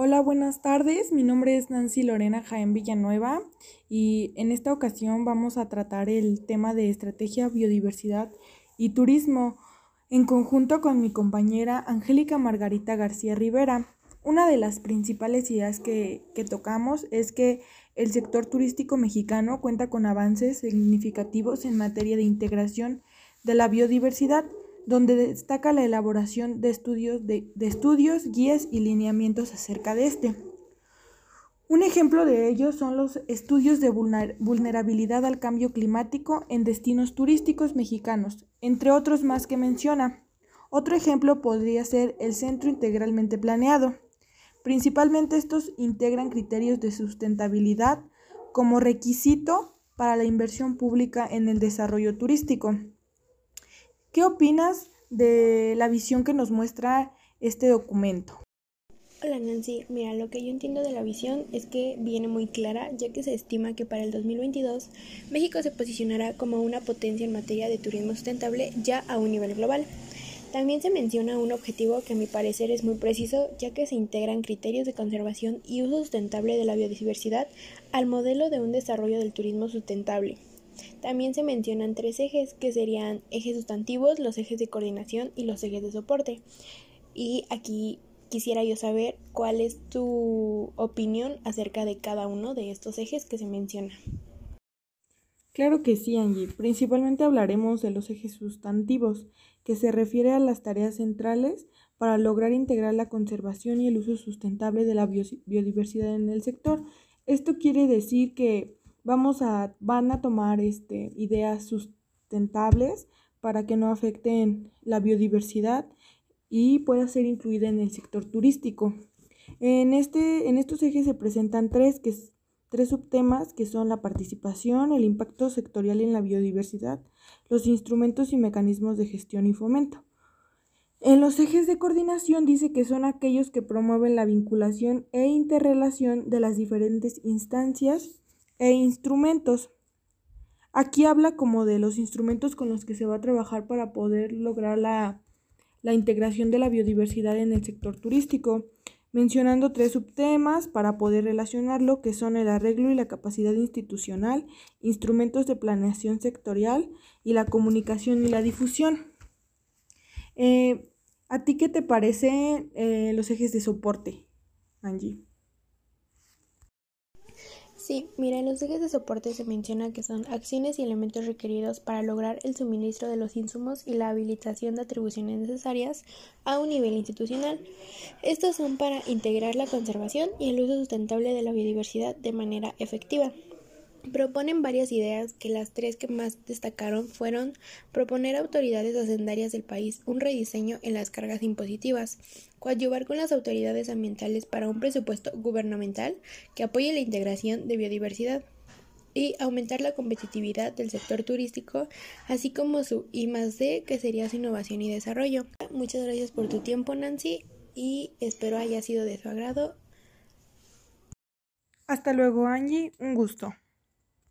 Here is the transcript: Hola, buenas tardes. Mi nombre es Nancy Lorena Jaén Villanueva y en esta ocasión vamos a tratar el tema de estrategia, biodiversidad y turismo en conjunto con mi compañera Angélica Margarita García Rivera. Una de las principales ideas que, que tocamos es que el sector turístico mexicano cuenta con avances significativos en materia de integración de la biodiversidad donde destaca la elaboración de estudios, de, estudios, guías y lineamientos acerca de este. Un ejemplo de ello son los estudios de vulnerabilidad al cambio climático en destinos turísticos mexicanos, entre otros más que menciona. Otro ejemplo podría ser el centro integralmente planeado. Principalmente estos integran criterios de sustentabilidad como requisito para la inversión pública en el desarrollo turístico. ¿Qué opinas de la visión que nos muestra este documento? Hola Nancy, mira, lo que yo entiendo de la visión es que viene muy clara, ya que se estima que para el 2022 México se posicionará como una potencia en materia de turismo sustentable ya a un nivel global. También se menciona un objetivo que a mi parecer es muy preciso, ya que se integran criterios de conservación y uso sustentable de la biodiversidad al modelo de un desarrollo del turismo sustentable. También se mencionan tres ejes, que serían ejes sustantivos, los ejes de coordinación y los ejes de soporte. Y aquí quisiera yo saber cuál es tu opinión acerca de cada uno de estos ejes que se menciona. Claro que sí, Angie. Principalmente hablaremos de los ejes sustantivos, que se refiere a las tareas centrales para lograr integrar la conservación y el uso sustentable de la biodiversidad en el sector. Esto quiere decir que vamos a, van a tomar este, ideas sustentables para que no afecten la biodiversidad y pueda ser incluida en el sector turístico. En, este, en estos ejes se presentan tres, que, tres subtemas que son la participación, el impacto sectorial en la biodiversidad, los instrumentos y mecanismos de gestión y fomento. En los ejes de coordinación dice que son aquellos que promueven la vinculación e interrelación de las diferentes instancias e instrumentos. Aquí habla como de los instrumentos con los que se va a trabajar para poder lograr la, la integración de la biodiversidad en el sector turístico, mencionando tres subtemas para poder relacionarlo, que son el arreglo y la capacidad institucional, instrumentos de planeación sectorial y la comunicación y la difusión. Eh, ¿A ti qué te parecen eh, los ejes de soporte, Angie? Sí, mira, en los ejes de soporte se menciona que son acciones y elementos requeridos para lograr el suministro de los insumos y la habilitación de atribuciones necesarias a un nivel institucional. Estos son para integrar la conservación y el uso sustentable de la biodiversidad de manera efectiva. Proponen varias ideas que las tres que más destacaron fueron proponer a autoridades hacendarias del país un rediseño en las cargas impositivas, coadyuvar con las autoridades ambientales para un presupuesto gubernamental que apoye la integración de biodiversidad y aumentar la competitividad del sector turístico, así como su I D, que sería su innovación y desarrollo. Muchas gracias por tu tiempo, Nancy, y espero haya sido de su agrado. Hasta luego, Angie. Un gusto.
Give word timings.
Hola, 0.00 0.20
buenas 0.20 0.62
tardes. 0.62 1.10
Mi 1.10 1.24
nombre 1.24 1.56
es 1.56 1.70
Nancy 1.70 2.04
Lorena 2.04 2.40
Jaén 2.40 2.72
Villanueva 2.72 3.42
y 3.88 4.32
en 4.36 4.52
esta 4.52 4.72
ocasión 4.72 5.24
vamos 5.24 5.58
a 5.58 5.68
tratar 5.68 6.08
el 6.08 6.46
tema 6.46 6.72
de 6.72 6.88
estrategia, 6.88 7.48
biodiversidad 7.48 8.30
y 8.76 8.90
turismo 8.90 9.56
en 10.08 10.24
conjunto 10.24 10.80
con 10.80 11.00
mi 11.00 11.10
compañera 11.10 11.82
Angélica 11.84 12.38
Margarita 12.38 12.94
García 12.94 13.34
Rivera. 13.34 13.88
Una 14.22 14.46
de 14.46 14.56
las 14.56 14.78
principales 14.78 15.50
ideas 15.50 15.80
que, 15.80 16.22
que 16.32 16.44
tocamos 16.44 17.08
es 17.10 17.32
que 17.32 17.62
el 17.96 18.12
sector 18.12 18.46
turístico 18.46 18.96
mexicano 18.96 19.60
cuenta 19.60 19.90
con 19.90 20.06
avances 20.06 20.58
significativos 20.58 21.64
en 21.64 21.76
materia 21.76 22.16
de 22.16 22.22
integración 22.22 23.02
de 23.42 23.54
la 23.54 23.66
biodiversidad 23.66 24.44
donde 24.88 25.16
destaca 25.16 25.74
la 25.74 25.84
elaboración 25.84 26.62
de 26.62 26.70
estudios, 26.70 27.26
de, 27.26 27.52
estudios, 27.60 28.32
guías 28.32 28.68
y 28.70 28.80
lineamientos 28.80 29.52
acerca 29.52 29.94
de 29.94 30.06
este. 30.06 30.34
Un 31.68 31.82
ejemplo 31.82 32.24
de 32.24 32.48
ello 32.48 32.72
son 32.72 32.96
los 32.96 33.20
estudios 33.28 33.80
de 33.80 33.90
vulnerabilidad 33.90 35.26
al 35.26 35.38
cambio 35.38 35.74
climático 35.74 36.46
en 36.48 36.64
destinos 36.64 37.14
turísticos 37.14 37.76
mexicanos, 37.76 38.46
entre 38.62 38.90
otros 38.90 39.24
más 39.24 39.46
que 39.46 39.58
menciona. 39.58 40.24
Otro 40.70 40.96
ejemplo 40.96 41.42
podría 41.42 41.84
ser 41.84 42.16
el 42.18 42.34
centro 42.34 42.70
integralmente 42.70 43.36
planeado. 43.36 43.94
Principalmente 44.64 45.36
estos 45.36 45.70
integran 45.76 46.30
criterios 46.30 46.80
de 46.80 46.92
sustentabilidad 46.92 48.02
como 48.52 48.80
requisito 48.80 49.78
para 49.96 50.16
la 50.16 50.24
inversión 50.24 50.78
pública 50.78 51.28
en 51.30 51.48
el 51.48 51.58
desarrollo 51.58 52.16
turístico. 52.16 52.74
¿Qué 54.10 54.24
opinas 54.24 54.88
de 55.10 55.74
la 55.76 55.88
visión 55.88 56.24
que 56.24 56.32
nos 56.32 56.50
muestra 56.50 57.12
este 57.40 57.68
documento? 57.68 58.42
Hola 59.22 59.38
Nancy, 59.38 59.84
mira, 59.90 60.14
lo 60.14 60.30
que 60.30 60.42
yo 60.42 60.50
entiendo 60.50 60.80
de 60.82 60.92
la 60.92 61.02
visión 61.02 61.44
es 61.52 61.66
que 61.66 61.96
viene 61.98 62.26
muy 62.26 62.46
clara, 62.46 62.90
ya 62.96 63.10
que 63.10 63.22
se 63.22 63.34
estima 63.34 63.74
que 63.74 63.84
para 63.84 64.02
el 64.02 64.10
2022 64.10 64.88
México 65.30 65.62
se 65.62 65.72
posicionará 65.72 66.32
como 66.32 66.62
una 66.62 66.80
potencia 66.80 67.26
en 67.26 67.32
materia 67.32 67.68
de 67.68 67.76
turismo 67.76 68.14
sustentable 68.14 68.72
ya 68.82 69.04
a 69.08 69.18
un 69.18 69.30
nivel 69.30 69.54
global. 69.54 69.84
También 70.52 70.80
se 70.80 70.88
menciona 70.88 71.38
un 71.38 71.52
objetivo 71.52 72.00
que 72.00 72.14
a 72.14 72.16
mi 72.16 72.26
parecer 72.26 72.70
es 72.70 72.84
muy 72.84 72.94
preciso, 72.94 73.50
ya 73.58 73.74
que 73.74 73.86
se 73.86 73.94
integran 73.94 74.40
criterios 74.40 74.86
de 74.86 74.94
conservación 74.94 75.60
y 75.66 75.82
uso 75.82 75.98
sustentable 75.98 76.56
de 76.56 76.64
la 76.64 76.76
biodiversidad 76.76 77.46
al 77.92 78.06
modelo 78.06 78.48
de 78.48 78.60
un 78.60 78.72
desarrollo 78.72 79.18
del 79.18 79.32
turismo 79.32 79.68
sustentable. 79.68 80.38
También 81.00 81.34
se 81.34 81.42
mencionan 81.42 81.94
tres 81.94 82.20
ejes, 82.20 82.54
que 82.54 82.72
serían 82.72 83.22
ejes 83.30 83.56
sustantivos, 83.56 84.18
los 84.18 84.38
ejes 84.38 84.58
de 84.58 84.68
coordinación 84.68 85.32
y 85.36 85.44
los 85.44 85.62
ejes 85.62 85.82
de 85.82 85.92
soporte. 85.92 86.40
Y 87.14 87.44
aquí 87.50 87.98
quisiera 88.28 88.62
yo 88.64 88.76
saber 88.76 89.16
cuál 89.32 89.60
es 89.60 89.78
tu 89.88 90.72
opinión 90.76 91.38
acerca 91.44 91.84
de 91.84 91.98
cada 91.98 92.26
uno 92.26 92.54
de 92.54 92.70
estos 92.70 92.98
ejes 92.98 93.26
que 93.26 93.38
se 93.38 93.46
menciona. 93.46 93.94
Claro 95.52 95.82
que 95.82 95.96
sí, 95.96 96.16
Angie. 96.16 96.46
Principalmente 96.46 97.24
hablaremos 97.24 97.82
de 97.82 97.90
los 97.90 98.10
ejes 98.10 98.34
sustantivos, 98.34 99.26
que 99.64 99.74
se 99.74 99.90
refiere 99.90 100.30
a 100.30 100.38
las 100.38 100.62
tareas 100.62 100.94
centrales 100.96 101.66
para 101.98 102.16
lograr 102.16 102.52
integrar 102.52 102.94
la 102.94 103.08
conservación 103.08 103.80
y 103.80 103.88
el 103.88 103.98
uso 103.98 104.16
sustentable 104.16 104.84
de 104.84 104.94
la 104.94 105.06
biodiversidad 105.06 106.14
en 106.14 106.28
el 106.30 106.42
sector. 106.42 106.84
Esto 107.26 107.58
quiere 107.58 107.86
decir 107.86 108.34
que 108.34 108.77
vamos 109.04 109.42
a, 109.42 109.74
van 109.80 110.10
a 110.10 110.20
tomar 110.20 110.60
este, 110.60 111.12
ideas 111.16 111.66
sustentables 111.66 113.08
para 113.40 113.66
que 113.66 113.76
no 113.76 113.90
afecten 113.90 114.72
la 114.82 115.00
biodiversidad 115.00 115.88
y 116.50 116.80
pueda 116.80 117.08
ser 117.08 117.24
incluida 117.26 117.68
en 117.68 117.80
el 117.80 117.90
sector 117.90 118.24
turístico. 118.24 118.94
En, 119.60 119.94
este, 119.94 120.48
en 120.48 120.58
estos 120.58 120.82
ejes 120.82 121.04
se 121.04 121.14
presentan 121.14 121.70
tres, 121.70 122.00
que, 122.00 122.14
tres 122.68 122.90
subtemas 122.90 123.52
que 123.52 123.66
son 123.66 123.88
la 123.88 124.02
participación, 124.02 124.92
el 124.92 125.04
impacto 125.04 125.50
sectorial 125.50 126.00
en 126.00 126.12
la 126.12 126.20
biodiversidad, 126.20 127.00
los 127.48 127.66
instrumentos 127.66 128.32
y 128.32 128.36
mecanismos 128.36 128.96
de 128.96 129.06
gestión 129.06 129.46
y 129.46 129.52
fomento. 129.52 130.04
En 131.00 131.20
los 131.20 131.38
ejes 131.38 131.68
de 131.68 131.78
coordinación 131.78 132.44
dice 132.44 132.72
que 132.72 132.84
son 132.84 133.04
aquellos 133.04 133.50
que 133.50 133.62
promueven 133.62 134.16
la 134.16 134.24
vinculación 134.24 135.06
e 135.12 135.26
interrelación 135.26 136.28
de 136.28 136.40
las 136.40 136.56
diferentes 136.56 137.20
instancias 137.24 138.20
e 138.58 138.72
instrumentos. 138.72 139.70
Aquí 140.72 141.04
habla 141.04 141.36
como 141.36 141.64
de 141.64 141.78
los 141.78 141.98
instrumentos 141.98 142.54
con 142.54 142.68
los 142.68 142.84
que 142.84 142.94
se 142.94 143.06
va 143.06 143.16
a 143.16 143.20
trabajar 143.20 143.66
para 143.66 143.92
poder 143.92 144.32
lograr 144.32 144.78
la, 144.78 145.22
la 145.82 145.94
integración 145.94 146.50
de 146.50 146.58
la 146.58 146.68
biodiversidad 146.68 147.36
en 147.38 147.52
el 147.52 147.64
sector 147.64 147.98
turístico, 147.98 148.66
mencionando 149.12 149.72
tres 149.72 149.92
subtemas 149.92 150.68
para 150.68 150.98
poder 150.98 151.24
relacionarlo, 151.24 152.02
que 152.02 152.12
son 152.12 152.36
el 152.36 152.48
arreglo 152.48 152.90
y 152.90 152.94
la 152.94 153.08
capacidad 153.08 153.52
institucional, 153.52 154.46
instrumentos 154.80 155.46
de 155.46 155.56
planeación 155.56 156.20
sectorial 156.20 156.90
y 157.24 157.32
la 157.32 157.46
comunicación 157.46 158.24
y 158.24 158.28
la 158.28 158.42
difusión. 158.42 159.14
Eh, 160.36 160.92
¿A 161.28 161.44
ti 161.44 161.56
qué 161.56 161.68
te 161.68 161.82
parecen 161.82 162.70
eh, 162.74 163.12
los 163.14 163.30
ejes 163.30 163.52
de 163.52 163.60
soporte, 163.60 164.26
Angie? 164.80 165.27
Sí, 167.88 168.10
mira, 168.18 168.38
en 168.38 168.44
los 168.44 168.60
ejes 168.60 168.82
de 168.82 168.90
soporte 168.90 169.32
se 169.32 169.44
menciona 169.44 169.94
que 169.94 170.02
son 170.02 170.26
acciones 170.26 170.78
y 170.78 170.82
elementos 170.82 171.24
requeridos 171.24 171.80
para 171.80 172.02
lograr 172.02 172.38
el 172.42 172.54
suministro 172.54 173.08
de 173.08 173.16
los 173.16 173.34
insumos 173.34 173.82
y 173.86 173.94
la 173.94 174.10
habilitación 174.10 174.74
de 174.74 174.82
atribuciones 174.82 175.38
necesarias 175.38 176.04
a 176.44 176.58
un 176.58 176.68
nivel 176.68 176.92
institucional. 176.92 177.58
Estos 178.20 178.56
son 178.56 178.76
para 178.76 179.00
integrar 179.06 179.54
la 179.54 179.66
conservación 179.66 180.28
y 180.38 180.50
el 180.50 180.60
uso 180.60 180.74
sustentable 180.74 181.32
de 181.32 181.40
la 181.40 181.52
biodiversidad 181.52 182.14
de 182.14 182.32
manera 182.32 182.74
efectiva. 182.78 183.32
Proponen 184.12 184.62
varias 184.62 184.90
ideas 184.90 185.34
que 185.34 185.48
las 185.48 185.72
tres 185.72 185.96
que 185.96 186.08
más 186.08 186.44
destacaron 186.46 187.08
fueron 187.08 187.52
proponer 187.92 188.36
a 188.36 188.40
autoridades 188.40 188.96
hacendarias 188.96 189.52
del 189.52 189.62
país 189.62 190.00
un 190.06 190.20
rediseño 190.20 190.78
en 190.82 190.94
las 190.94 191.10
cargas 191.10 191.42
impositivas, 191.42 192.18
coadyuvar 192.58 193.06
con 193.06 193.18
las 193.18 193.32
autoridades 193.32 193.88
ambientales 193.88 194.46
para 194.46 194.68
un 194.68 194.80
presupuesto 194.80 195.30
gubernamental 195.34 196.16
que 196.54 196.62
apoye 196.62 196.92
la 196.92 197.00
integración 197.00 197.68
de 197.68 197.76
biodiversidad 197.76 198.44
y 199.14 199.34
aumentar 199.38 199.80
la 199.80 199.94
competitividad 199.94 200.72
del 200.72 200.90
sector 200.90 201.22
turístico, 201.22 201.88
así 202.28 202.50
como 202.50 202.84
su 202.84 203.08
I 203.12 203.26
D, 203.26 203.84
que 203.86 203.98
sería 203.98 204.28
su 204.28 204.36
innovación 204.36 204.80
y 204.82 204.90
desarrollo. 204.92 205.46
Muchas 205.70 206.04
gracias 206.04 206.30
por 206.30 206.48
tu 206.48 206.60
tiempo, 206.60 206.94
Nancy, 206.94 207.44
y 207.74 208.12
espero 208.20 208.58
haya 208.58 208.80
sido 208.80 209.04
de 209.04 209.18
su 209.18 209.28
agrado. 209.28 209.76
Hasta 211.86 212.12
luego, 212.12 212.46
Angie. 212.46 212.92
Un 212.98 213.14
gusto. 213.14 213.54